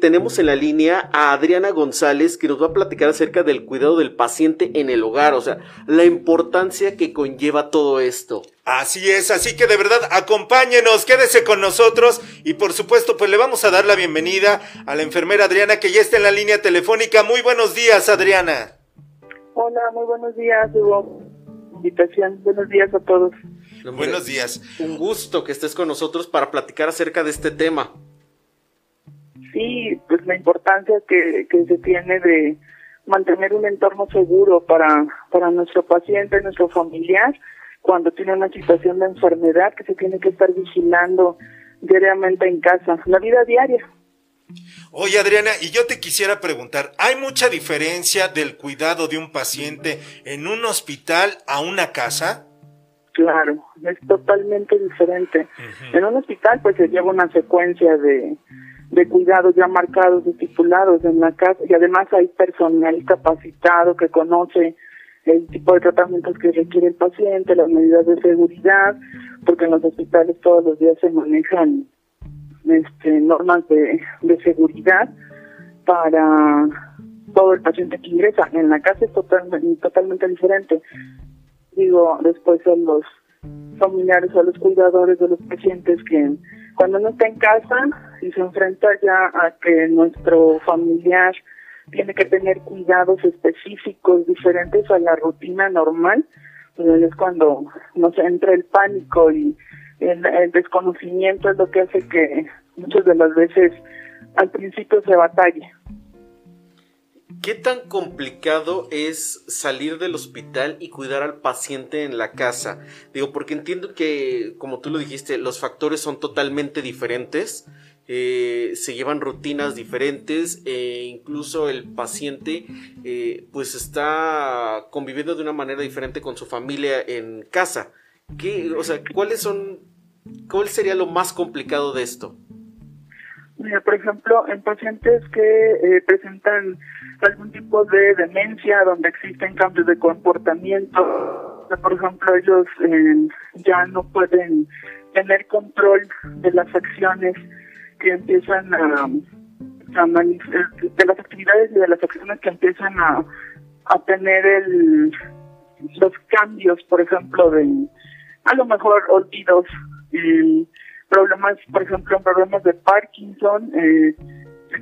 tenemos 0.00 0.38
en 0.38 0.46
la 0.46 0.56
línea 0.56 1.08
a 1.12 1.32
Adriana 1.32 1.70
González 1.70 2.36
que 2.36 2.48
nos 2.48 2.60
va 2.60 2.68
a 2.68 2.72
platicar 2.72 3.08
acerca 3.08 3.42
del 3.42 3.64
cuidado 3.64 3.96
del 3.96 4.14
paciente 4.14 4.72
en 4.74 4.90
el 4.90 5.02
hogar, 5.04 5.34
o 5.34 5.40
sea, 5.40 5.58
la 5.86 6.04
importancia 6.04 6.96
que 6.96 7.12
conlleva 7.12 7.70
todo 7.70 8.00
esto. 8.00 8.42
Así 8.64 9.10
es, 9.10 9.30
así 9.30 9.56
que 9.56 9.66
de 9.66 9.76
verdad 9.76 10.00
acompáñenos, 10.10 11.04
quédese 11.04 11.44
con 11.44 11.60
nosotros 11.60 12.20
y 12.44 12.54
por 12.54 12.72
supuesto 12.72 13.16
pues 13.16 13.30
le 13.30 13.36
vamos 13.36 13.64
a 13.64 13.70
dar 13.70 13.84
la 13.84 13.94
bienvenida 13.94 14.60
a 14.86 14.94
la 14.94 15.02
enfermera 15.02 15.44
Adriana 15.44 15.78
que 15.78 15.92
ya 15.92 16.00
está 16.00 16.16
en 16.16 16.24
la 16.24 16.30
línea 16.30 16.60
telefónica. 16.60 17.22
Muy 17.22 17.42
buenos 17.42 17.74
días 17.74 18.08
Adriana. 18.08 18.76
Hola, 19.54 19.80
muy 19.92 20.06
buenos 20.06 20.34
días, 20.36 20.70
Hugo. 20.74 21.22
Invitación, 21.74 22.42
buenos 22.42 22.68
días 22.68 22.92
a 22.94 23.00
todos. 23.00 23.32
buenos 23.94 24.26
días. 24.26 24.60
Un 24.78 24.96
gusto 24.96 25.44
que 25.44 25.52
estés 25.52 25.74
con 25.74 25.88
nosotros 25.88 26.26
para 26.26 26.50
platicar 26.50 26.88
acerca 26.88 27.24
de 27.24 27.30
este 27.30 27.50
tema. 27.50 27.92
Sí, 29.52 30.00
pues 30.08 30.24
la 30.26 30.36
importancia 30.36 31.00
que, 31.08 31.46
que 31.48 31.64
se 31.64 31.78
tiene 31.78 32.20
de 32.20 32.58
mantener 33.06 33.52
un 33.54 33.66
entorno 33.66 34.06
seguro 34.10 34.64
para, 34.64 35.06
para 35.30 35.50
nuestro 35.50 35.84
paciente, 35.84 36.40
nuestro 36.42 36.68
familiar, 36.68 37.34
cuando 37.82 38.10
tiene 38.12 38.34
una 38.34 38.48
situación 38.48 38.98
de 38.98 39.06
enfermedad 39.06 39.74
que 39.74 39.84
se 39.84 39.94
tiene 39.94 40.18
que 40.20 40.28
estar 40.28 40.52
vigilando 40.52 41.38
diariamente 41.80 42.46
en 42.46 42.60
casa, 42.60 42.98
la 43.06 43.18
vida 43.18 43.44
diaria. 43.44 43.88
Oye 44.90 45.18
Adriana, 45.18 45.50
y 45.60 45.70
yo 45.70 45.86
te 45.86 46.00
quisiera 46.00 46.40
preguntar, 46.40 46.92
¿hay 46.98 47.16
mucha 47.16 47.48
diferencia 47.48 48.28
del 48.28 48.56
cuidado 48.56 49.06
de 49.06 49.16
un 49.16 49.30
paciente 49.30 50.00
en 50.24 50.46
un 50.46 50.64
hospital 50.64 51.30
a 51.46 51.60
una 51.60 51.92
casa? 51.92 52.46
Claro, 53.12 53.64
es 53.84 53.98
totalmente 54.06 54.78
diferente. 54.78 55.48
En 55.92 56.04
un 56.04 56.16
hospital 56.16 56.60
pues 56.62 56.76
se 56.76 56.88
lleva 56.88 57.10
una 57.10 57.30
secuencia 57.32 57.96
de, 57.96 58.36
de 58.90 59.08
cuidados 59.08 59.54
ya 59.54 59.68
marcados, 59.68 60.26
estipulados 60.26 61.04
en 61.04 61.20
la 61.20 61.32
casa 61.32 61.60
y 61.68 61.72
además 61.74 62.08
hay 62.12 62.26
personal 62.28 63.04
capacitado 63.04 63.96
que 63.96 64.08
conoce 64.08 64.74
el 65.24 65.46
tipo 65.48 65.74
de 65.74 65.80
tratamientos 65.80 66.36
que 66.38 66.50
requiere 66.50 66.88
el 66.88 66.94
paciente, 66.94 67.54
las 67.54 67.68
medidas 67.68 68.06
de 68.06 68.20
seguridad, 68.20 68.96
porque 69.46 69.66
en 69.66 69.72
los 69.72 69.84
hospitales 69.84 70.40
todos 70.40 70.64
los 70.64 70.78
días 70.78 70.98
se 71.00 71.10
manejan 71.10 71.86
este, 72.64 73.20
normas 73.20 73.66
de, 73.68 74.00
de 74.22 74.42
seguridad 74.42 75.08
para 75.84 76.66
todo 77.34 77.54
el 77.54 77.62
paciente 77.62 77.98
que 77.98 78.08
ingresa. 78.08 78.48
En 78.52 78.70
la 78.70 78.80
casa 78.80 79.04
es 79.04 79.12
totalmente, 79.12 79.80
totalmente 79.80 80.26
diferente. 80.26 80.82
Digo, 81.72 82.18
después 82.22 82.60
son 82.64 82.84
los 82.84 83.04
familiares 83.80 84.30
o 84.34 84.42
los 84.42 84.56
cuidadores 84.58 85.18
de 85.18 85.28
los 85.28 85.40
pacientes 85.48 85.98
que 86.04 86.36
cuando 86.76 86.98
uno 86.98 87.08
está 87.08 87.26
en 87.26 87.38
casa 87.38 87.88
y 88.20 88.30
se 88.30 88.40
enfrenta 88.40 88.88
ya 89.02 89.26
a 89.26 89.54
que 89.60 89.88
nuestro 89.88 90.60
familiar 90.60 91.34
tiene 91.90 92.14
que 92.14 92.26
tener 92.26 92.60
cuidados 92.60 93.22
específicos 93.24 94.26
diferentes 94.26 94.88
a 94.90 94.98
la 94.98 95.16
rutina 95.16 95.68
normal, 95.68 96.24
pues 96.76 97.02
es 97.02 97.14
cuando 97.16 97.64
nos 97.94 98.16
entra 98.18 98.52
el 98.54 98.64
pánico 98.64 99.32
y 99.32 99.56
el, 99.98 100.22
desconocimiento 100.52 101.50
es 101.50 101.58
lo 101.58 101.70
que 101.70 101.80
hace 101.80 102.06
que 102.08 102.46
muchas 102.76 103.04
de 103.04 103.14
las 103.14 103.34
veces 103.34 103.72
al 104.36 104.50
principio 104.50 105.02
se 105.02 105.16
batalle. 105.16 105.72
¿Qué 107.42 107.54
tan 107.54 107.88
complicado 107.88 108.88
es 108.90 109.44
salir 109.46 109.98
del 109.98 110.14
hospital 110.14 110.76
y 110.80 110.90
cuidar 110.90 111.22
al 111.22 111.40
paciente 111.40 112.04
en 112.04 112.18
la 112.18 112.32
casa? 112.32 112.80
Digo, 113.14 113.32
porque 113.32 113.54
entiendo 113.54 113.94
que, 113.94 114.56
como 114.58 114.80
tú 114.80 114.90
lo 114.90 114.98
dijiste, 114.98 115.38
los 115.38 115.58
factores 115.58 116.00
son 116.00 116.18
totalmente 116.18 116.82
diferentes, 116.82 117.66
eh, 118.08 118.72
se 118.74 118.94
llevan 118.94 119.20
rutinas 119.20 119.76
diferentes 119.76 120.62
e 120.64 121.04
incluso 121.04 121.68
el 121.68 121.84
paciente 121.84 122.66
eh, 123.04 123.46
pues 123.52 123.76
está 123.76 124.88
conviviendo 124.90 125.36
de 125.36 125.42
una 125.42 125.52
manera 125.52 125.82
diferente 125.82 126.20
con 126.20 126.36
su 126.36 126.46
familia 126.46 127.00
en 127.00 127.46
casa. 127.50 127.92
¿Qué, 128.36 128.72
o 128.76 128.82
sea, 128.82 129.02
¿cuáles 129.14 129.40
son, 129.40 129.80
cuál 130.50 130.68
sería 130.68 130.96
lo 130.96 131.06
más 131.06 131.32
complicado 131.32 131.92
de 131.92 132.02
esto? 132.02 132.36
Mira, 133.62 133.80
por 133.82 133.94
ejemplo, 133.94 134.48
en 134.48 134.62
pacientes 134.62 135.22
que 135.28 135.72
eh, 135.72 136.02
presentan 136.06 136.78
algún 137.20 137.52
tipo 137.52 137.84
de 137.84 138.14
demencia, 138.14 138.84
donde 138.84 139.10
existen 139.10 139.54
cambios 139.54 139.86
de 139.86 139.98
comportamiento, 139.98 141.68
por 141.82 141.92
ejemplo, 141.92 142.34
ellos 142.34 142.66
eh, 142.88 143.28
ya 143.56 143.84
no 143.86 144.02
pueden 144.02 144.66
tener 145.12 145.46
control 145.48 146.08
de 146.36 146.50
las 146.52 146.74
acciones 146.74 147.34
que 147.98 148.12
empiezan 148.12 148.72
a, 148.72 149.04
a 149.04 150.06
de 150.06 151.04
las 151.06 151.18
actividades 151.18 151.70
y 151.72 151.80
de 151.80 151.88
las 151.88 152.02
acciones 152.02 152.40
que 152.40 152.48
empiezan 152.48 152.98
a, 152.98 153.22
a 153.84 154.04
tener 154.06 154.46
el, 154.46 155.12
los 156.00 156.12
cambios, 156.28 156.82
por 156.84 157.02
ejemplo, 157.02 157.50
de 157.50 157.68
a 158.44 158.54
lo 158.54 158.64
mejor 158.64 159.02
olvidos, 159.10 159.66
problemas, 161.10 161.58
por 161.70 161.82
ejemplo, 161.82 162.20
problemas 162.20 162.62
de 162.62 162.72
Parkinson, 162.72 163.70
eh, 163.74 164.14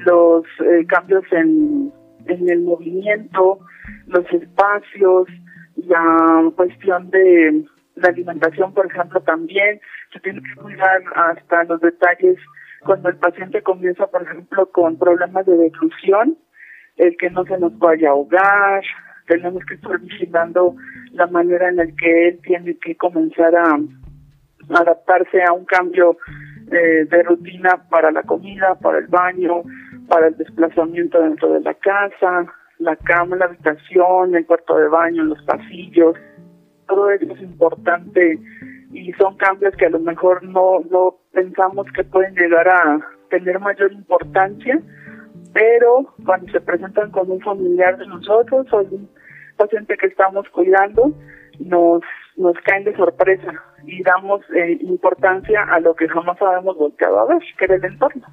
los 0.05 0.45
eh, 0.61 0.87
cambios 0.87 1.25
en, 1.33 1.93
en 2.27 2.49
el 2.49 2.61
movimiento, 2.61 3.59
los 4.07 4.31
espacios, 4.33 5.27
la 5.77 6.51
cuestión 6.55 7.11
de 7.11 7.65
la 7.97 8.09
alimentación, 8.09 8.73
por 8.75 8.87
ejemplo, 8.87 9.21
también. 9.23 9.81
Se 10.13 10.21
tiene 10.21 10.41
que 10.43 10.61
cuidar 10.61 11.03
hasta 11.15 11.65
los 11.65 11.81
detalles 11.81 12.39
cuando 12.85 13.09
el 13.09 13.17
paciente 13.17 13.63
comienza, 13.63 14.07
por 14.07 14.23
ejemplo, 14.23 14.71
con 14.71 14.99
problemas 14.99 15.47
de 15.47 15.57
declusión, 15.57 16.37
el 16.97 17.17
que 17.17 17.31
no 17.31 17.45
se 17.45 17.59
nos 17.59 17.77
vaya 17.79 18.09
a 18.09 18.13
ahogar, 18.13 18.83
tenemos 19.27 19.65
que 19.67 19.75
estar 19.75 19.99
vigilando 20.01 20.75
la 21.13 21.27
manera 21.27 21.69
en 21.69 21.77
la 21.77 21.87
que 21.87 22.29
él 22.29 22.41
tiene 22.43 22.77
que 22.79 22.97
comenzar 22.97 23.55
a 23.55 23.79
adaptarse 24.71 25.43
a 25.43 25.53
un 25.53 25.65
cambio 25.65 26.17
eh, 26.71 27.07
de 27.07 27.23
rutina 27.23 27.83
para 27.89 28.11
la 28.11 28.23
comida, 28.23 28.75
para 28.75 28.99
el 28.99 29.07
baño, 29.07 29.63
para 30.09 30.29
el 30.29 30.37
desplazamiento 30.37 31.21
dentro 31.21 31.53
de 31.55 31.61
la 31.61 31.75
casa, 31.75 32.47
la 32.79 32.97
cama, 32.97 33.37
la 33.37 33.47
habitación, 33.47 34.35
el 34.35 34.47
cuarto 34.47 34.77
de 34.77 34.89
baño, 34.89 35.25
los 35.25 35.43
pasillos. 35.45 36.17
Todo 36.87 37.11
eso 37.11 37.33
es 37.33 37.43
importante 37.43 38.39
y 38.93 39.13
son 39.15 39.37
cambios 39.37 39.75
que 39.77 39.87
a 39.87 39.91
lo 39.91 39.99
mejor 39.99 40.43
no, 40.45 40.81
no 40.91 41.17
pensamos 41.33 41.87
que 41.95 42.05
pueden 42.05 42.35
llegar 42.35 42.69
a 42.69 43.01
tener 43.31 43.59
mayor 43.61 43.93
importancia, 43.93 44.81
pero 45.53 46.15
cuando 46.25 46.51
se 46.53 46.61
presentan 46.61 47.11
con 47.11 47.31
un 47.31 47.41
familiar 47.41 47.99
de 47.99 48.07
nosotros 48.07 48.67
o 48.73 48.81
un 48.81 49.09
paciente 49.57 49.97
que 49.97 50.07
estamos 50.07 50.49
cuidando, 50.51 51.13
nos, 51.59 52.03
nos 52.37 52.57
caen 52.65 52.85
de 52.85 52.97
sorpresa 52.97 53.63
y 53.87 54.03
damos 54.03 54.43
eh, 54.55 54.79
importancia 54.81 55.63
a 55.63 55.81
lo 55.81 55.95
que 55.95 56.09
jamás 56.09 56.41
habíamos 56.41 56.77
volteado 56.77 57.21
a 57.21 57.27
ver, 57.27 57.43
que 57.59 57.65
era 57.65 57.77
el 57.77 57.85
entorno. 57.85 58.27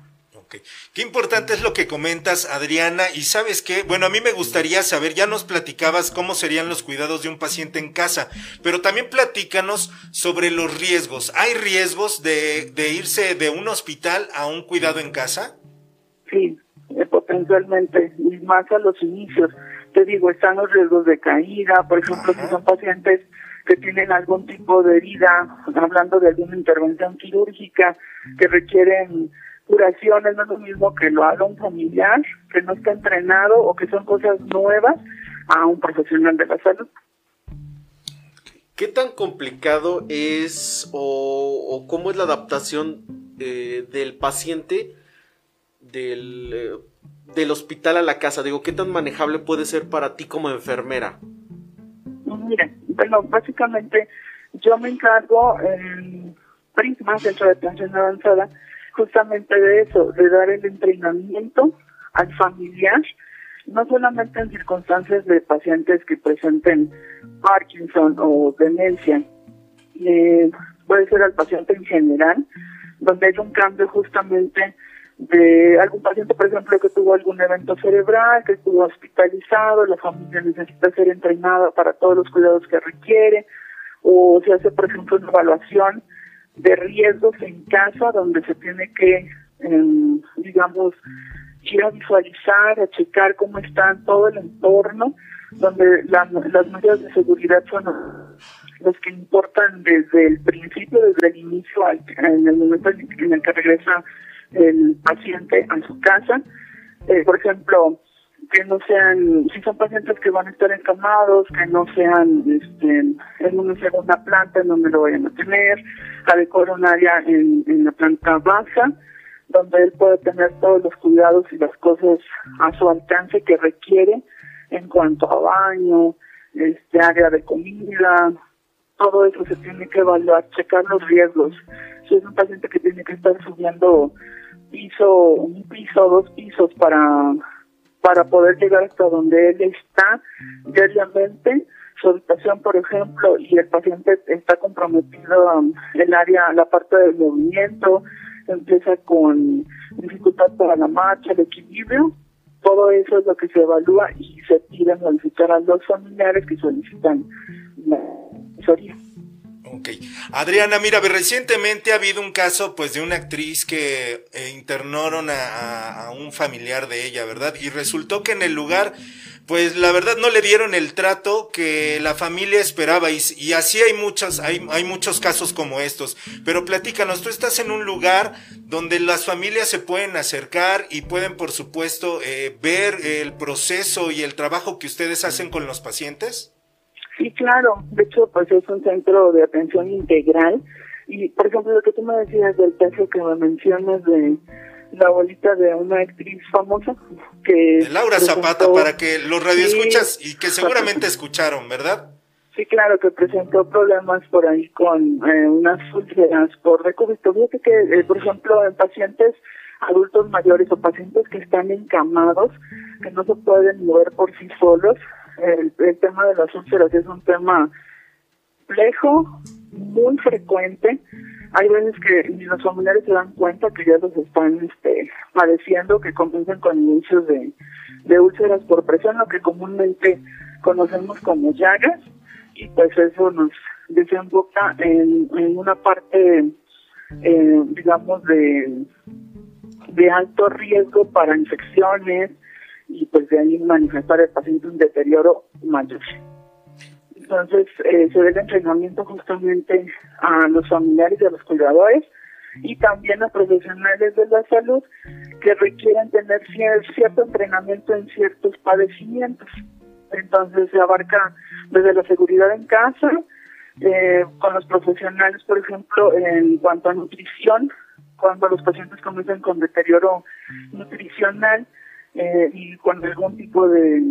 Qué 0.93 1.01
importante 1.01 1.53
es 1.53 1.63
lo 1.63 1.73
que 1.73 1.87
comentas, 1.87 2.49
Adriana. 2.53 3.03
Y 3.13 3.21
sabes 3.21 3.61
qué, 3.61 3.83
bueno, 3.83 4.05
a 4.05 4.09
mí 4.09 4.19
me 4.23 4.31
gustaría 4.31 4.83
saber, 4.83 5.13
ya 5.13 5.27
nos 5.27 5.43
platicabas 5.43 6.11
cómo 6.11 6.33
serían 6.33 6.69
los 6.69 6.83
cuidados 6.83 7.23
de 7.23 7.29
un 7.29 7.39
paciente 7.39 7.79
en 7.79 7.91
casa, 7.91 8.29
pero 8.63 8.81
también 8.81 9.09
platícanos 9.09 9.91
sobre 10.11 10.51
los 10.51 10.79
riesgos. 10.79 11.33
¿Hay 11.35 11.53
riesgos 11.53 12.23
de, 12.23 12.71
de 12.73 12.93
irse 12.93 13.35
de 13.35 13.49
un 13.49 13.67
hospital 13.67 14.27
a 14.35 14.47
un 14.47 14.63
cuidado 14.63 14.99
en 14.99 15.11
casa? 15.11 15.57
Sí, 16.29 16.57
eh, 16.89 17.05
potencialmente, 17.05 18.13
y 18.17 18.37
más 18.45 18.69
a 18.71 18.79
los 18.79 19.01
inicios. 19.01 19.51
Te 19.93 20.05
digo, 20.05 20.29
están 20.29 20.57
los 20.57 20.71
riesgos 20.71 21.05
de 21.05 21.19
caída, 21.19 21.85
por 21.87 21.99
ejemplo, 21.99 22.33
si 22.33 22.47
son 22.49 22.63
pacientes 22.63 23.21
que 23.65 23.75
tienen 23.77 24.11
algún 24.11 24.45
tipo 24.45 24.83
de 24.83 24.97
herida, 24.97 25.63
hablando 25.75 26.19
de 26.19 26.29
alguna 26.29 26.55
intervención 26.55 27.17
quirúrgica, 27.17 27.97
que 28.37 28.47
requieren 28.47 29.31
curaciones, 29.65 30.35
no 30.35 30.43
es 30.43 30.49
lo 30.49 30.57
mismo 30.59 30.93
que 30.93 31.09
lo 31.09 31.23
haga 31.23 31.43
un 31.43 31.57
familiar, 31.57 32.21
que 32.53 32.61
no 32.61 32.73
está 32.73 32.91
entrenado 32.91 33.57
o 33.57 33.75
que 33.75 33.87
son 33.87 34.05
cosas 34.05 34.39
nuevas 34.41 34.95
a 35.47 35.65
un 35.65 35.79
profesional 35.79 36.37
de 36.37 36.45
la 36.45 36.57
salud. 36.59 36.87
¿Qué 38.75 38.87
tan 38.87 39.11
complicado 39.11 40.05
es 40.09 40.89
o, 40.91 41.85
cómo 41.87 42.11
es 42.11 42.17
la 42.17 42.23
adaptación 42.23 43.03
eh, 43.39 43.87
del 43.91 44.15
paciente 44.15 44.95
del, 45.79 46.51
eh, 46.53 46.71
del 47.35 47.51
hospital 47.51 47.97
a 47.97 48.01
la 48.01 48.19
casa? 48.19 48.43
Digo, 48.43 48.61
¿qué 48.61 48.73
tan 48.73 48.91
manejable 48.91 49.39
puede 49.39 49.65
ser 49.65 49.89
para 49.89 50.15
ti 50.15 50.25
como 50.25 50.49
enfermera? 50.49 51.19
Mira, 52.45 52.69
bueno, 52.87 53.23
básicamente 53.23 54.07
yo 54.53 54.77
me 54.77 54.89
encargo 54.89 55.59
en 55.61 56.35
Prisma, 56.75 57.17
Centro 57.17 57.47
de 57.47 57.53
Atención 57.53 57.95
Avanzada, 57.95 58.49
justamente 58.93 59.59
de 59.59 59.81
eso, 59.81 60.11
de 60.13 60.29
dar 60.29 60.49
el 60.49 60.65
entrenamiento 60.65 61.77
al 62.13 62.33
familiar, 62.35 63.01
no 63.67 63.85
solamente 63.87 64.39
en 64.39 64.51
circunstancias 64.51 65.25
de 65.25 65.41
pacientes 65.41 66.05
que 66.05 66.17
presenten 66.17 66.91
Parkinson 67.41 68.15
o 68.19 68.55
demencia, 68.57 69.21
eh, 69.99 70.51
puede 70.87 71.07
ser 71.07 71.23
al 71.23 71.33
paciente 71.33 71.73
en 71.73 71.85
general, 71.85 72.45
donde 72.99 73.27
hay 73.27 73.37
un 73.39 73.51
cambio 73.51 73.87
justamente 73.87 74.75
de 75.17 75.79
algún 75.79 76.01
paciente, 76.01 76.33
por 76.33 76.47
ejemplo, 76.47 76.79
que 76.79 76.89
tuvo 76.89 77.13
algún 77.13 77.39
evento 77.39 77.75
cerebral, 77.77 78.43
que 78.45 78.53
estuvo 78.53 78.83
hospitalizado, 78.83 79.85
la 79.85 79.97
familia 79.97 80.41
necesita 80.41 80.91
ser 80.91 81.07
entrenada 81.07 81.71
para 81.71 81.93
todos 81.93 82.17
los 82.17 82.29
cuidados 82.29 82.67
que 82.67 82.79
requiere, 82.79 83.47
o 84.01 84.41
se 84.43 84.53
hace, 84.53 84.71
por 84.71 84.85
ejemplo, 84.85 85.17
una 85.17 85.29
evaluación 85.29 86.03
de 86.57 86.75
riesgos 86.75 87.35
en 87.41 87.63
casa 87.65 88.11
donde 88.13 88.41
se 88.43 88.55
tiene 88.55 88.91
que, 88.93 89.29
em, 89.59 90.21
digamos, 90.37 90.93
ir 91.63 91.83
a 91.83 91.89
visualizar, 91.89 92.79
a 92.79 92.87
checar 92.89 93.35
cómo 93.35 93.57
está 93.59 93.97
todo 94.05 94.27
el 94.27 94.37
entorno, 94.37 95.15
donde 95.51 96.03
las 96.09 96.31
medidas 96.31 97.01
de 97.01 97.13
seguridad 97.13 97.63
son 97.69 97.85
los 98.81 98.99
que 98.99 99.09
importan 99.09 99.83
desde 99.83 100.27
el 100.27 100.39
principio, 100.41 100.99
desde 100.99 101.27
el 101.29 101.37
inicio, 101.37 101.81
en 101.89 102.47
el 102.47 102.57
momento 102.57 102.89
en 102.89 103.33
el 103.33 103.41
que 103.41 103.51
regresa 103.53 104.03
el 104.55 104.97
paciente 105.03 105.65
a 105.69 105.87
su 105.87 105.99
casa. 105.99 106.41
Eh, 107.07 107.23
por 107.23 107.37
ejemplo, 107.37 107.99
que 108.51 108.63
no 108.65 108.79
sean, 108.87 109.47
si 109.53 109.61
son 109.61 109.77
pacientes 109.77 110.19
que 110.19 110.29
van 110.29 110.47
a 110.47 110.51
estar 110.51 110.71
encamados, 110.71 111.47
que 111.47 111.65
no 111.67 111.85
sean 111.93 112.43
este, 112.47 112.99
en 113.39 113.59
una 113.59 113.75
segunda 113.79 114.23
planta 114.23 114.61
en 114.61 114.67
donde 114.67 114.89
lo 114.89 115.01
vayan 115.01 115.27
a 115.27 115.31
tener, 115.31 115.83
adecuar 116.25 116.69
un 116.69 116.85
área 116.85 117.19
en, 117.25 117.63
la 117.83 117.91
planta 117.91 118.37
baja, 118.39 118.91
donde 119.49 119.83
él 119.83 119.93
puede 119.97 120.17
tener 120.19 120.51
todos 120.59 120.83
los 120.83 120.95
cuidados 120.95 121.45
y 121.51 121.57
las 121.57 121.75
cosas 121.77 122.19
a 122.59 122.71
su 122.77 122.89
alcance 122.89 123.41
que 123.41 123.57
requiere 123.57 124.23
en 124.71 124.87
cuanto 124.89 125.31
a 125.31 125.39
baño, 125.39 126.15
este 126.53 126.99
área 126.99 127.29
de 127.29 127.43
comida, 127.43 128.33
todo 128.97 129.25
eso 129.25 129.45
se 129.45 129.55
tiene 129.57 129.87
que 129.87 129.99
evaluar, 129.99 130.47
checar 130.55 130.83
los 130.85 131.05
riesgos. 131.07 131.53
Si 132.07 132.15
es 132.15 132.23
un 132.23 132.33
paciente 132.33 132.69
que 132.69 132.79
tiene 132.79 133.03
que 133.03 133.13
estar 133.13 133.37
subiendo 133.43 134.13
piso, 134.69 135.29
un 135.29 135.63
piso, 135.67 136.09
dos 136.09 136.29
pisos 136.31 136.73
para, 136.75 137.33
para 138.01 138.23
poder 138.25 138.57
llegar 138.57 138.83
hasta 138.83 139.05
donde 139.05 139.49
él 139.51 139.61
está 139.61 140.21
diariamente, 140.65 141.67
su 142.01 142.09
habitación, 142.09 142.61
por 142.61 142.75
ejemplo, 142.75 143.37
y 143.39 143.57
el 143.57 143.67
paciente 143.67 144.19
está 144.27 144.57
comprometido 144.57 145.63
el 145.93 146.13
área, 146.13 146.51
la 146.53 146.65
parte 146.65 146.97
del 146.97 147.15
movimiento, 147.15 148.03
empieza 148.47 148.97
con 148.97 149.65
dificultad 149.97 150.51
para 150.57 150.75
la 150.75 150.87
marcha, 150.87 151.31
el 151.31 151.39
equilibrio, 151.39 152.13
todo 152.61 152.89
eso 152.91 153.19
es 153.19 153.25
lo 153.25 153.35
que 153.35 153.47
se 153.47 153.61
evalúa 153.61 154.09
y 154.17 154.41
se 154.47 154.59
pide 154.71 154.95
modificar 154.95 155.51
a 155.51 155.59
los 155.59 155.85
familiares 155.85 156.45
que 156.47 156.57
solicitan 156.57 157.23
la 157.85 157.99
asesoría. 158.57 158.95
Ok. 159.79 159.89
Adriana, 160.31 160.79
mira, 160.79 160.99
recientemente 160.99 161.91
ha 161.91 161.95
habido 161.95 162.21
un 162.21 162.31
caso 162.31 162.75
pues 162.75 162.93
de 162.93 163.01
una 163.01 163.15
actriz 163.15 163.65
que 163.65 164.25
eh, 164.31 164.51
internaron 164.55 165.29
a, 165.29 166.05
a, 166.05 166.11
un 166.11 166.31
familiar 166.31 166.87
de 166.87 167.05
ella, 167.05 167.25
¿verdad? 167.25 167.55
Y 167.59 167.69
resultó 167.69 168.23
que 168.23 168.31
en 168.31 168.41
el 168.41 168.53
lugar 168.53 168.93
pues 169.45 169.75
la 169.75 169.91
verdad 169.91 170.17
no 170.17 170.29
le 170.29 170.41
dieron 170.41 170.73
el 170.73 170.93
trato 170.93 171.49
que 171.53 171.99
la 172.01 172.15
familia 172.15 172.59
esperaba 172.59 173.11
y, 173.11 173.21
y 173.37 173.53
así 173.53 173.79
hay 173.79 173.93
muchos, 173.93 174.39
hay, 174.39 174.65
hay 174.71 174.83
muchos 174.83 175.19
casos 175.19 175.53
como 175.53 175.81
estos. 175.81 176.17
Pero 176.43 176.65
platícanos, 176.65 177.21
tú 177.21 177.29
estás 177.29 177.59
en 177.59 177.69
un 177.69 177.85
lugar 177.85 178.33
donde 178.55 178.99
las 178.99 179.25
familias 179.25 179.69
se 179.69 179.79
pueden 179.79 180.17
acercar 180.17 180.87
y 180.89 181.01
pueden 181.01 181.37
por 181.37 181.51
supuesto 181.51 182.21
eh, 182.23 182.57
ver 182.61 183.05
el 183.05 183.33
proceso 183.33 184.09
y 184.09 184.23
el 184.23 184.35
trabajo 184.35 184.79
que 184.79 184.87
ustedes 184.87 185.23
hacen 185.23 185.49
con 185.49 185.67
los 185.67 185.79
pacientes. 185.79 186.54
Sí, 187.17 187.31
claro. 187.31 187.83
De 187.91 188.03
hecho, 188.03 188.27
pues 188.27 188.51
es 188.51 188.67
un 188.67 188.83
centro 188.83 189.31
de 189.31 189.43
atención 189.43 189.89
integral. 189.89 190.61
Y, 191.07 191.29
por 191.29 191.47
ejemplo, 191.47 191.73
lo 191.73 191.81
que 191.81 191.91
tú 191.91 192.01
me 192.01 192.15
decías 192.17 192.57
del 192.57 192.75
caso 192.77 193.07
que 193.09 193.21
me 193.21 193.35
mencionas 193.35 194.03
de 194.05 194.37
la 194.91 195.07
abuelita 195.07 195.55
de 195.55 195.73
una 195.75 195.99
actriz 196.01 196.41
famosa 196.51 196.95
que... 197.43 197.53
De 197.83 197.89
Laura 197.89 198.19
Zapata, 198.19 198.71
para 198.71 198.97
que 198.97 199.19
los 199.19 199.43
radioescuchas 199.43 200.19
y 200.21 200.37
que 200.37 200.47
seguramente 200.47 201.05
escucharon, 201.05 201.69
¿verdad? 201.69 202.11
Sí, 202.55 202.65
claro, 202.65 202.97
que 202.97 203.11
presentó 203.11 203.69
problemas 203.69 204.25
por 204.29 204.47
ahí 204.47 204.69
con 204.69 205.19
eh, 205.27 205.49
unas 205.49 205.79
úlceras 205.93 206.49
por 206.63 206.83
recubito. 206.85 207.33
Fíjate 207.33 207.59
que, 207.59 207.99
eh, 207.99 208.03
por 208.05 208.17
ejemplo, 208.17 208.65
en 208.65 208.73
pacientes 208.75 209.35
adultos 209.81 210.29
mayores 210.29 210.71
o 210.71 210.77
pacientes 210.77 211.27
que 211.29 211.39
están 211.39 211.69
encamados, 211.69 212.51
que 213.03 213.11
no 213.11 213.25
se 213.25 213.35
pueden 213.35 213.85
mover 213.85 214.11
por 214.11 214.31
sí 214.39 214.47
solos, 214.57 214.95
el, 215.37 215.71
tema 215.99 216.25
de 216.27 216.35
las 216.35 216.53
úlceras 216.55 216.93
es 216.93 217.05
un 217.05 217.21
tema 217.21 217.69
complejo, 218.67 219.41
muy 219.71 220.17
frecuente, 220.17 220.99
hay 221.53 221.69
veces 221.69 221.95
que 222.05 222.29
ni 222.29 222.45
los 222.45 222.61
familiares 222.61 223.03
se 223.05 223.13
dan 223.13 223.31
cuenta 223.33 223.69
que 223.71 223.85
ya 223.85 223.97
los 223.97 224.15
están 224.17 224.59
este, 224.63 225.09
padeciendo, 225.33 225.99
que 225.99 226.13
comienzan 226.13 226.59
con 226.59 226.77
inicios 226.77 227.27
de, 227.27 227.51
de 228.05 228.19
úlceras 228.19 228.61
por 228.63 228.85
presión, 228.85 229.17
lo 229.17 229.25
que 229.27 229.39
comúnmente 229.39 230.19
conocemos 230.61 231.19
como 231.21 231.53
llagas, 231.53 231.99
y 232.55 232.67
pues 232.69 232.97
eso 232.97 233.31
nos 233.31 233.51
desemboca 233.89 234.75
en, 234.79 235.29
en 235.37 235.57
una 235.57 235.75
parte, 235.75 236.45
eh, 237.21 237.61
digamos, 237.67 238.23
de, 238.23 238.85
de 239.89 240.09
alto 240.09 240.49
riesgo 240.49 241.09
para 241.11 241.37
infecciones, 241.37 242.31
y 242.87 243.05
de 243.35 243.41
ahí 243.41 243.57
manifestar 243.59 244.19
el 244.21 244.29
paciente 244.29 244.67
un 244.67 244.77
deterioro 244.77 245.45
mayor. 245.63 246.01
Entonces, 247.15 247.67
eh, 247.83 248.09
se 248.11 248.21
ve 248.21 248.29
el 248.29 248.37
entrenamiento 248.37 249.03
justamente 249.03 249.87
a 250.19 250.47
los 250.47 250.67
familiares 250.69 251.19
y 251.21 251.25
a 251.25 251.31
los 251.31 251.43
cuidadores 251.43 252.03
y 252.61 252.75
también 252.77 253.23
a 253.23 253.29
profesionales 253.29 254.15
de 254.15 254.27
la 254.27 254.43
salud 254.43 254.83
que 255.41 255.53
requieren 255.55 256.09
tener 256.11 256.41
cierto 256.93 257.23
entrenamiento 257.23 257.93
en 257.93 258.07
ciertos 258.07 258.55
padecimientos. 258.59 259.49
Entonces, 260.11 260.69
se 260.71 260.79
abarca 260.79 261.35
desde 261.71 261.93
la 261.93 262.03
seguridad 262.03 262.53
en 262.53 262.65
casa, 262.67 263.11
eh, 263.81 264.23
con 264.39 264.53
los 264.53 264.65
profesionales, 264.67 265.43
por 265.43 265.57
ejemplo, 265.57 266.13
en 266.13 266.57
cuanto 266.59 266.89
a 266.89 266.93
nutrición, 266.93 267.69
cuando 268.17 268.47
los 268.47 268.61
pacientes 268.61 269.01
comienzan 269.01 269.41
con 269.41 269.59
deterioro 269.59 270.23
nutricional 270.71 271.65
eh, 272.15 272.49
y 272.53 272.77
con 272.77 273.03
algún 273.03 273.35
tipo 273.35 273.67
de 273.67 274.01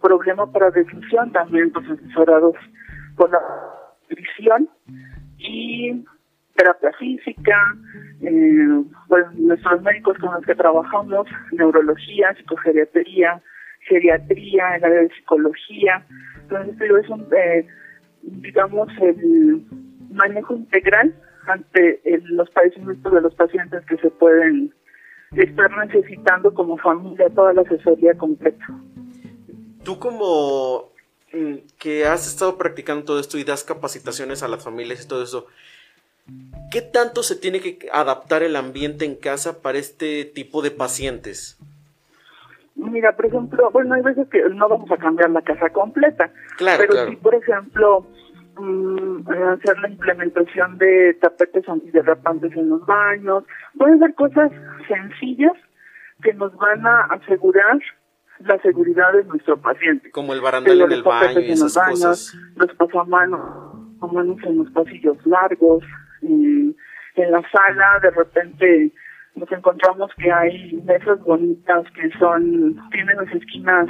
problema 0.00 0.50
para 0.52 0.70
decisión, 0.70 1.32
también 1.32 1.70
pues 1.72 1.88
asesorados 1.90 2.54
por 3.16 3.30
la 3.30 3.40
nutrición 4.10 4.68
y 5.38 6.04
terapia 6.54 6.92
física, 6.98 7.58
eh, 8.20 8.82
pues, 9.08 9.24
nuestros 9.38 9.82
médicos 9.82 10.18
con 10.18 10.34
los 10.34 10.44
que 10.44 10.54
trabajamos, 10.54 11.26
neurología, 11.52 12.34
psicogeriatría, 12.34 13.40
geriatría, 13.88 14.76
el 14.76 14.84
área 14.84 15.00
de 15.00 15.10
psicología. 15.10 16.04
Entonces, 16.42 16.74
pero 16.78 16.98
es 16.98 17.08
un, 17.08 17.26
eh, 17.36 17.66
digamos, 18.22 18.88
el 19.00 19.64
manejo 20.10 20.54
integral 20.54 21.14
ante 21.46 22.00
los 22.24 22.50
padecimientos 22.50 23.12
de 23.12 23.20
los 23.20 23.34
pacientes 23.34 23.84
que 23.86 23.96
se 23.98 24.10
pueden 24.10 24.72
estar 25.42 25.70
necesitando 25.86 26.52
como 26.52 26.76
familia 26.78 27.28
toda 27.30 27.52
la 27.52 27.62
asesoría 27.62 28.14
completa 28.14 28.66
tú 29.86 30.00
como 30.00 30.90
mm, 31.32 31.54
que 31.78 32.06
has 32.06 32.26
estado 32.26 32.58
practicando 32.58 33.04
todo 33.04 33.20
esto 33.20 33.38
y 33.38 33.44
das 33.44 33.62
capacitaciones 33.62 34.42
a 34.42 34.48
las 34.48 34.64
familias 34.64 35.04
y 35.04 35.08
todo 35.08 35.22
eso, 35.22 35.46
¿qué 36.72 36.82
tanto 36.82 37.22
se 37.22 37.36
tiene 37.36 37.60
que 37.60 37.88
adaptar 37.92 38.42
el 38.42 38.56
ambiente 38.56 39.04
en 39.04 39.14
casa 39.14 39.62
para 39.62 39.78
este 39.78 40.24
tipo 40.24 40.60
de 40.60 40.72
pacientes? 40.72 41.56
Mira, 42.74 43.14
por 43.14 43.26
ejemplo, 43.26 43.70
bueno, 43.70 43.94
hay 43.94 44.02
veces 44.02 44.28
que 44.28 44.42
no 44.50 44.68
vamos 44.68 44.90
a 44.90 44.96
cambiar 44.96 45.30
la 45.30 45.42
casa 45.42 45.70
completa, 45.70 46.32
claro, 46.58 46.84
pero 46.86 47.08
si, 47.08 47.16
por 47.16 47.36
ejemplo, 47.36 48.06
mm, 48.58 49.28
hacer 49.54 49.78
la 49.80 49.88
implementación 49.88 50.78
de 50.78 51.14
tapetes 51.20 51.68
antiderrapantes 51.68 52.52
en 52.56 52.68
los 52.68 52.84
baños, 52.86 53.44
pueden 53.78 53.98
ser 53.98 54.14
cosas 54.14 54.50
sencillas 54.88 55.52
que 56.22 56.32
nos 56.34 56.54
van 56.56 56.86
a 56.86 57.00
asegurar 57.10 57.78
la 58.40 58.58
seguridad 58.60 59.12
de 59.12 59.24
nuestro 59.24 59.56
paciente. 59.60 60.10
Como 60.10 60.34
el 60.34 60.40
barandal 60.40 60.80
en 60.80 60.92
el 60.92 61.02
baño 61.02 61.40
y 61.40 61.52
esas 61.52 61.74
baños, 61.74 62.00
cosas. 62.00 62.34
Los 62.56 62.72
pasamanos, 62.74 63.40
manos 64.12 64.38
en 64.44 64.58
los 64.58 64.70
pasillos 64.70 65.16
largos, 65.26 65.82
y 66.22 66.76
en 67.16 67.30
la 67.30 67.42
sala 67.50 67.98
de 68.02 68.10
repente 68.10 68.92
nos 69.34 69.50
encontramos 69.52 70.10
que 70.16 70.32
hay 70.32 70.72
mesas 70.84 71.22
bonitas 71.22 71.84
que 71.94 72.10
son, 72.18 72.80
tienen 72.90 73.16
las 73.16 73.32
esquinas 73.34 73.86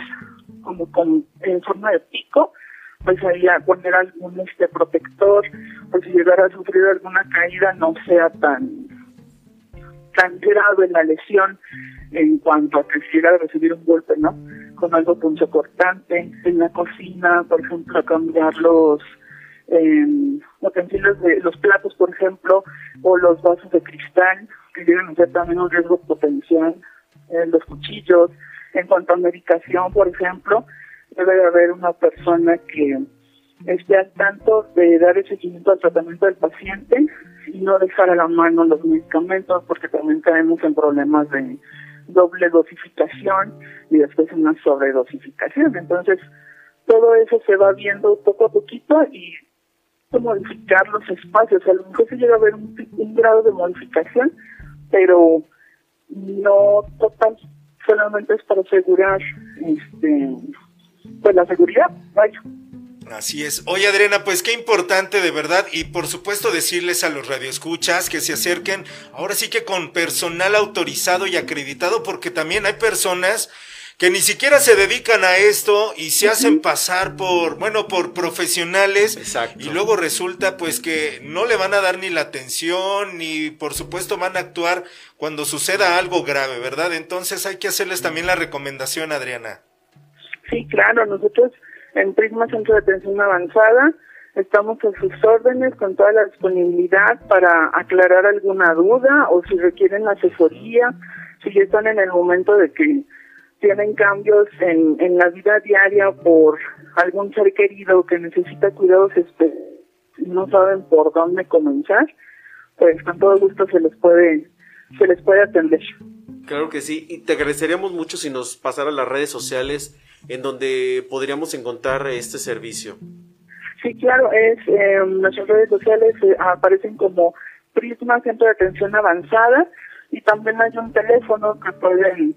como 0.62 0.90
con, 0.90 1.24
en 1.40 1.62
forma 1.62 1.92
de 1.92 2.00
pico, 2.00 2.52
pues 3.04 3.18
a 3.22 3.60
poner 3.60 3.94
algún 3.94 4.40
este 4.40 4.68
protector, 4.68 5.44
por 5.90 6.04
si 6.04 6.10
llegara 6.10 6.46
a 6.46 6.50
sufrir 6.50 6.84
alguna 6.86 7.24
caída 7.30 7.72
no 7.74 7.94
sea 8.06 8.30
tan 8.30 8.86
tan 10.16 10.38
grave 10.40 10.88
la 10.88 11.02
lesión 11.02 11.58
en 12.12 12.38
cuanto 12.38 12.80
a 12.80 12.88
que 12.88 13.00
si 13.00 13.16
llega 13.16 13.30
a 13.30 13.38
recibir 13.38 13.74
un 13.74 13.84
golpe, 13.84 14.14
¿no? 14.16 14.34
Con 14.76 14.94
algo 14.94 15.18
cortante 15.50 16.32
en 16.44 16.58
la 16.58 16.70
cocina, 16.70 17.44
por 17.48 17.60
ejemplo, 17.60 18.04
cambiar 18.04 18.56
los 18.56 19.02
eh, 19.68 20.06
utensilios 20.60 21.20
de 21.20 21.40
los 21.40 21.56
platos, 21.58 21.94
por 21.96 22.10
ejemplo, 22.10 22.64
o 23.02 23.16
los 23.18 23.40
vasos 23.42 23.70
de 23.70 23.82
cristal 23.82 24.48
que 24.74 24.84
llegan 24.84 25.08
a 25.08 25.14
ser 25.14 25.32
también 25.32 25.60
un 25.60 25.70
riesgo 25.70 25.98
potencial, 25.98 26.74
eh, 27.30 27.46
los 27.46 27.64
cuchillos. 27.64 28.30
En 28.74 28.86
cuanto 28.86 29.14
a 29.14 29.16
medicación, 29.16 29.92
por 29.92 30.08
ejemplo, 30.08 30.66
debe 31.10 31.44
haber 31.44 31.72
una 31.72 31.92
persona 31.92 32.58
que 32.58 32.98
esté 33.66 33.96
al 33.96 34.12
tanto 34.12 34.66
de 34.74 34.98
dar 34.98 35.16
el 35.16 35.26
seguimiento 35.26 35.72
al 35.72 35.78
tratamiento 35.78 36.26
del 36.26 36.36
paciente 36.36 37.06
y 37.46 37.60
no 37.60 37.78
dejar 37.78 38.10
a 38.10 38.16
la 38.16 38.28
mano 38.28 38.64
los 38.64 38.84
medicamentos 38.84 39.64
porque 39.66 39.88
también 39.88 40.20
caemos 40.20 40.62
en 40.62 40.74
problemas 40.74 41.30
de 41.30 41.58
doble 42.08 42.48
dosificación 42.50 43.58
y 43.90 43.98
después 43.98 44.30
una 44.32 44.54
sobredosificación. 44.62 45.76
Entonces, 45.76 46.18
todo 46.86 47.14
eso 47.16 47.40
se 47.46 47.56
va 47.56 47.72
viendo 47.72 48.20
poco 48.22 48.46
a 48.46 48.52
poquito 48.52 49.02
y 49.10 49.34
modificar 50.18 50.86
los 50.88 51.08
espacios. 51.08 51.66
A 51.66 51.72
lo 51.72 51.84
mejor 51.88 52.08
se 52.08 52.16
llega 52.16 52.36
a 52.36 52.38
ver 52.38 52.54
un, 52.54 53.14
grado 53.14 53.42
de 53.42 53.50
modificación, 53.52 54.32
pero 54.90 55.42
no 56.08 56.82
total, 56.98 57.36
solamente 57.86 58.34
es 58.34 58.42
para 58.44 58.60
asegurar 58.60 59.20
este 59.64 60.36
pues 61.26 61.34
la 61.34 61.46
seguridad, 61.46 61.86
vaya. 62.14 62.40
Así 63.10 63.44
es. 63.44 63.62
Oye, 63.66 63.88
Adriana, 63.88 64.22
pues 64.22 64.44
qué 64.44 64.52
importante 64.52 65.20
de 65.20 65.32
verdad. 65.32 65.66
Y 65.72 65.84
por 65.84 66.06
supuesto 66.06 66.52
decirles 66.52 67.02
a 67.02 67.08
los 67.08 67.26
radioescuchas 67.26 68.08
que 68.08 68.20
se 68.20 68.34
acerquen 68.34 68.84
ahora 69.12 69.34
sí 69.34 69.48
que 69.48 69.64
con 69.64 69.92
personal 69.92 70.54
autorizado 70.54 71.26
y 71.26 71.36
acreditado, 71.36 72.04
porque 72.04 72.30
también 72.30 72.64
hay 72.64 72.74
personas 72.74 73.48
que 73.96 74.08
ni 74.10 74.20
siquiera 74.20 74.60
se 74.60 74.76
dedican 74.76 75.24
a 75.24 75.36
esto 75.36 75.94
y 75.96 76.10
se 76.10 76.28
hacen 76.28 76.60
pasar 76.60 77.16
por, 77.16 77.58
bueno, 77.58 77.88
por 77.88 78.14
profesionales. 78.14 79.16
Exacto. 79.16 79.58
Y 79.60 79.70
luego 79.70 79.96
resulta 79.96 80.56
pues 80.56 80.78
que 80.78 81.18
no 81.24 81.44
le 81.44 81.56
van 81.56 81.74
a 81.74 81.80
dar 81.80 81.98
ni 81.98 82.08
la 82.08 82.20
atención, 82.20 83.18
ni 83.18 83.50
por 83.50 83.74
supuesto 83.74 84.16
van 84.16 84.36
a 84.36 84.40
actuar 84.40 84.84
cuando 85.16 85.44
suceda 85.44 85.98
algo 85.98 86.22
grave, 86.22 86.60
¿verdad? 86.60 86.94
Entonces 86.94 87.46
hay 87.46 87.56
que 87.56 87.66
hacerles 87.66 88.00
también 88.00 88.28
la 88.28 88.36
recomendación, 88.36 89.10
Adriana. 89.10 89.65
Sí, 90.50 90.66
claro, 90.68 91.06
nosotros 91.06 91.52
en 91.94 92.14
Prisma 92.14 92.46
Centro 92.48 92.74
de 92.74 92.80
Atención 92.80 93.20
Avanzada 93.20 93.92
estamos 94.34 94.78
a 94.84 94.92
sus 95.00 95.12
órdenes 95.24 95.74
con 95.76 95.96
toda 95.96 96.12
la 96.12 96.24
disponibilidad 96.26 97.26
para 97.28 97.70
aclarar 97.72 98.26
alguna 98.26 98.74
duda 98.74 99.28
o 99.30 99.42
si 99.44 99.56
requieren 99.56 100.06
asesoría, 100.08 100.94
si 101.42 101.52
ya 101.52 101.62
están 101.62 101.86
en 101.86 101.98
el 101.98 102.10
momento 102.10 102.56
de 102.56 102.70
que 102.72 103.04
tienen 103.60 103.94
cambios 103.94 104.48
en, 104.60 105.00
en 105.00 105.16
la 105.16 105.30
vida 105.30 105.60
diaria 105.60 106.12
por 106.12 106.58
algún 106.96 107.32
ser 107.32 107.54
querido 107.54 108.04
que 108.04 108.18
necesita 108.18 108.70
cuidados 108.72 109.16
especiales 109.16 109.66
no 110.18 110.48
saben 110.48 110.84
por 110.84 111.12
dónde 111.12 111.46
comenzar, 111.46 112.06
pues 112.76 113.02
con 113.02 113.18
todo 113.18 113.38
gusto 113.38 113.66
se 113.66 113.80
les 113.80 113.94
puede 113.96 114.50
se 114.98 115.06
les 115.06 115.20
puede 115.22 115.42
atender. 115.42 115.80
Claro 116.46 116.68
que 116.68 116.80
sí, 116.80 117.06
y 117.08 117.22
te 117.22 117.32
agradeceríamos 117.32 117.92
mucho 117.92 118.16
si 118.16 118.30
nos 118.30 118.56
pasara 118.56 118.90
las 118.90 119.08
redes 119.08 119.30
sociales 119.30 119.98
en 120.28 120.42
donde 120.42 121.06
podríamos 121.08 121.54
encontrar 121.54 122.06
este 122.08 122.38
servicio. 122.38 122.96
Sí, 123.82 123.94
claro, 123.98 124.30
es 124.32 124.58
eh, 124.66 124.98
nuestras 125.06 125.46
redes 125.46 125.68
sociales 125.68 126.14
eh, 126.22 126.36
aparecen 126.38 126.96
como 126.96 127.34
Prisma 127.72 128.20
Centro 128.20 128.46
de 128.46 128.52
Atención 128.52 128.94
Avanzada 128.94 129.68
y 130.10 130.20
también 130.22 130.60
hay 130.60 130.76
un 130.78 130.92
teléfono 130.92 131.58
que 131.60 131.72
pueden 131.72 132.34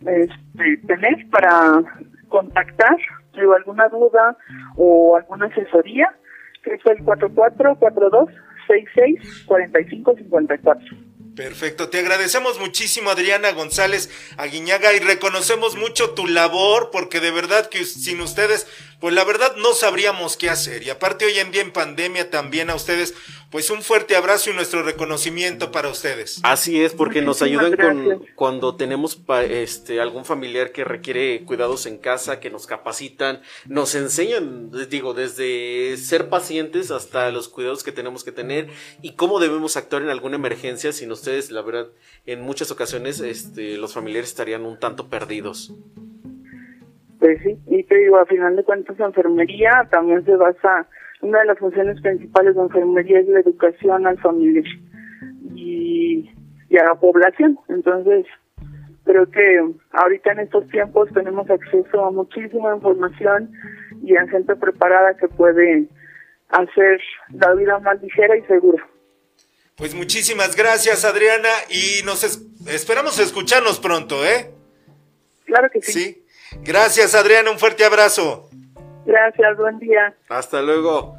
este, 0.00 0.76
tener 0.86 1.30
para 1.30 1.82
contactar 2.28 2.96
si 3.34 3.40
alguna 3.40 3.88
duda 3.88 4.36
o 4.76 5.16
alguna 5.16 5.46
asesoría, 5.46 6.14
que 6.62 6.74
es 6.74 6.80
el 6.86 7.02
4442 7.04 8.30
66 8.66 9.44
45 9.46 10.14
54. 10.16 11.11
Perfecto, 11.34 11.88
te 11.88 11.98
agradecemos 11.98 12.58
muchísimo 12.58 13.08
Adriana 13.08 13.52
González 13.52 14.10
Aguiñaga 14.36 14.92
y 14.92 14.98
reconocemos 14.98 15.76
mucho 15.76 16.10
tu 16.10 16.26
labor 16.26 16.90
porque 16.92 17.20
de 17.20 17.30
verdad 17.30 17.70
que 17.70 17.86
sin 17.86 18.20
ustedes, 18.20 18.66
pues 19.02 19.16
la 19.16 19.24
verdad 19.24 19.56
no 19.56 19.72
sabríamos 19.72 20.36
qué 20.36 20.48
hacer 20.48 20.84
y 20.84 20.90
aparte 20.90 21.24
hoy 21.24 21.36
en 21.40 21.50
día 21.50 21.60
en 21.60 21.72
pandemia 21.72 22.30
también 22.30 22.70
a 22.70 22.76
ustedes, 22.76 23.14
pues 23.50 23.68
un 23.68 23.82
fuerte 23.82 24.14
abrazo 24.14 24.50
y 24.50 24.54
nuestro 24.54 24.84
reconocimiento 24.84 25.72
para 25.72 25.88
ustedes. 25.88 26.38
Así 26.44 26.80
es, 26.80 26.92
porque 26.92 27.20
nos 27.20 27.42
ayudan 27.42 27.76
con 27.76 28.24
cuando 28.36 28.76
tenemos 28.76 29.20
este 29.48 30.00
algún 30.00 30.24
familiar 30.24 30.70
que 30.70 30.84
requiere 30.84 31.42
cuidados 31.44 31.86
en 31.86 31.98
casa, 31.98 32.38
que 32.38 32.48
nos 32.48 32.68
capacitan, 32.68 33.42
nos 33.66 33.96
enseñan, 33.96 34.70
digo, 34.88 35.14
desde 35.14 35.96
ser 35.96 36.28
pacientes 36.28 36.92
hasta 36.92 37.32
los 37.32 37.48
cuidados 37.48 37.82
que 37.82 37.90
tenemos 37.90 38.22
que 38.22 38.30
tener 38.30 38.68
y 39.02 39.14
cómo 39.14 39.40
debemos 39.40 39.76
actuar 39.76 40.02
en 40.02 40.10
alguna 40.10 40.36
emergencia 40.36 40.92
si 40.92 41.06
nos 41.06 41.22
ustedes, 41.22 41.50
la 41.50 41.62
verdad, 41.62 41.88
en 42.24 42.40
muchas 42.42 42.70
ocasiones 42.70 43.18
este, 43.18 43.78
los 43.78 43.94
familiares 43.94 44.30
estarían 44.30 44.64
un 44.64 44.78
tanto 44.78 45.08
perdidos. 45.08 45.72
Pues 47.22 47.40
sí, 47.44 47.56
y 47.68 47.84
te 47.84 47.98
digo, 47.98 48.16
a 48.16 48.26
final 48.26 48.56
de 48.56 48.64
cuentas, 48.64 48.98
la 48.98 49.06
enfermería 49.06 49.86
también 49.92 50.24
se 50.24 50.34
basa, 50.34 50.88
una 51.20 51.38
de 51.38 51.44
las 51.44 51.58
funciones 51.60 52.00
principales 52.00 52.56
de 52.56 52.62
enfermería 52.62 53.20
es 53.20 53.28
la 53.28 53.38
educación 53.38 54.08
al 54.08 54.18
familiar 54.18 54.64
y, 55.54 56.28
y 56.68 56.78
a 56.78 56.84
la 56.84 56.96
población. 56.96 57.60
Entonces, 57.68 58.26
creo 59.04 59.30
que 59.30 59.72
ahorita 59.92 60.32
en 60.32 60.40
estos 60.40 60.68
tiempos 60.70 61.10
tenemos 61.14 61.48
acceso 61.48 62.04
a 62.04 62.10
muchísima 62.10 62.74
información 62.74 63.52
y 64.02 64.16
a 64.16 64.26
gente 64.26 64.56
preparada 64.56 65.16
que 65.16 65.28
puede 65.28 65.86
hacer 66.48 67.00
la 67.34 67.54
vida 67.54 67.78
más 67.78 68.02
ligera 68.02 68.36
y 68.36 68.42
segura. 68.46 68.84
Pues 69.76 69.94
muchísimas 69.94 70.56
gracias, 70.56 71.04
Adriana, 71.04 71.50
y 71.70 72.04
nos 72.04 72.24
esperamos 72.66 73.20
escucharnos 73.20 73.78
pronto, 73.78 74.26
¿eh? 74.26 74.50
Claro 75.44 75.70
que 75.70 75.82
sí. 75.82 75.92
Sí. 75.92 76.21
Gracias, 76.62 77.14
Adriana, 77.14 77.50
un 77.50 77.58
fuerte 77.58 77.84
abrazo. 77.84 78.48
Gracias, 79.04 79.56
buen 79.56 79.78
día. 79.78 80.14
Hasta 80.28 80.62
luego. 80.62 81.16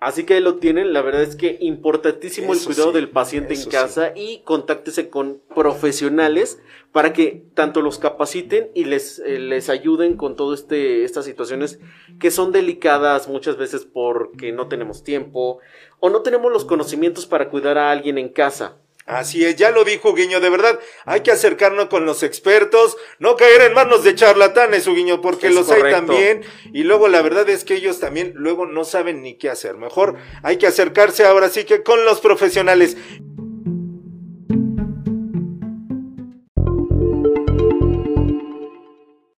Así 0.00 0.24
que 0.24 0.40
lo 0.40 0.54
tienen, 0.54 0.94
la 0.94 1.02
verdad 1.02 1.22
es 1.22 1.36
que 1.36 1.58
importantísimo 1.60 2.54
el 2.54 2.64
cuidado 2.64 2.90
del 2.90 3.10
paciente 3.10 3.52
en 3.52 3.66
casa 3.66 4.12
y 4.16 4.40
contáctese 4.44 5.10
con 5.10 5.42
profesionales 5.54 6.58
para 6.90 7.12
que 7.12 7.44
tanto 7.52 7.82
los 7.82 7.98
capaciten 7.98 8.70
y 8.74 8.84
les, 8.84 9.18
eh, 9.18 9.38
les 9.38 9.68
ayuden 9.68 10.16
con 10.16 10.36
todas 10.36 10.60
este, 10.60 11.04
estas 11.04 11.26
situaciones 11.26 11.80
que 12.18 12.30
son 12.30 12.50
delicadas 12.50 13.28
muchas 13.28 13.58
veces 13.58 13.84
porque 13.84 14.52
no 14.52 14.68
tenemos 14.68 15.04
tiempo 15.04 15.58
o 15.98 16.08
no 16.08 16.22
tenemos 16.22 16.50
los 16.50 16.64
conocimientos 16.64 17.26
para 17.26 17.50
cuidar 17.50 17.76
a 17.76 17.90
alguien 17.90 18.16
en 18.16 18.30
casa. 18.30 18.78
Así 19.06 19.44
es, 19.44 19.56
ya 19.56 19.70
lo 19.70 19.82
dijo 19.84 20.14
Guiño, 20.14 20.40
de 20.40 20.50
verdad, 20.50 20.78
hay 21.04 21.22
que 21.22 21.32
acercarnos 21.32 21.86
con 21.86 22.04
los 22.04 22.22
expertos, 22.22 22.96
no 23.18 23.34
caer 23.34 23.62
en 23.62 23.74
manos 23.74 24.04
de 24.04 24.14
charlatanes, 24.14 24.84
su 24.84 24.94
Guiño, 24.94 25.20
porque 25.20 25.50
los 25.50 25.70
hay 25.70 25.90
también, 25.90 26.44
y 26.72 26.84
luego 26.84 27.08
la 27.08 27.20
verdad 27.20 27.48
es 27.48 27.64
que 27.64 27.74
ellos 27.74 27.98
también 27.98 28.32
luego 28.36 28.66
no 28.66 28.84
saben 28.84 29.22
ni 29.22 29.34
qué 29.34 29.50
hacer, 29.50 29.76
mejor 29.76 30.16
hay 30.42 30.58
que 30.58 30.66
acercarse 30.66 31.24
ahora 31.24 31.48
sí 31.48 31.64
que 31.64 31.82
con 31.82 32.04
los 32.04 32.20
profesionales. 32.20 32.96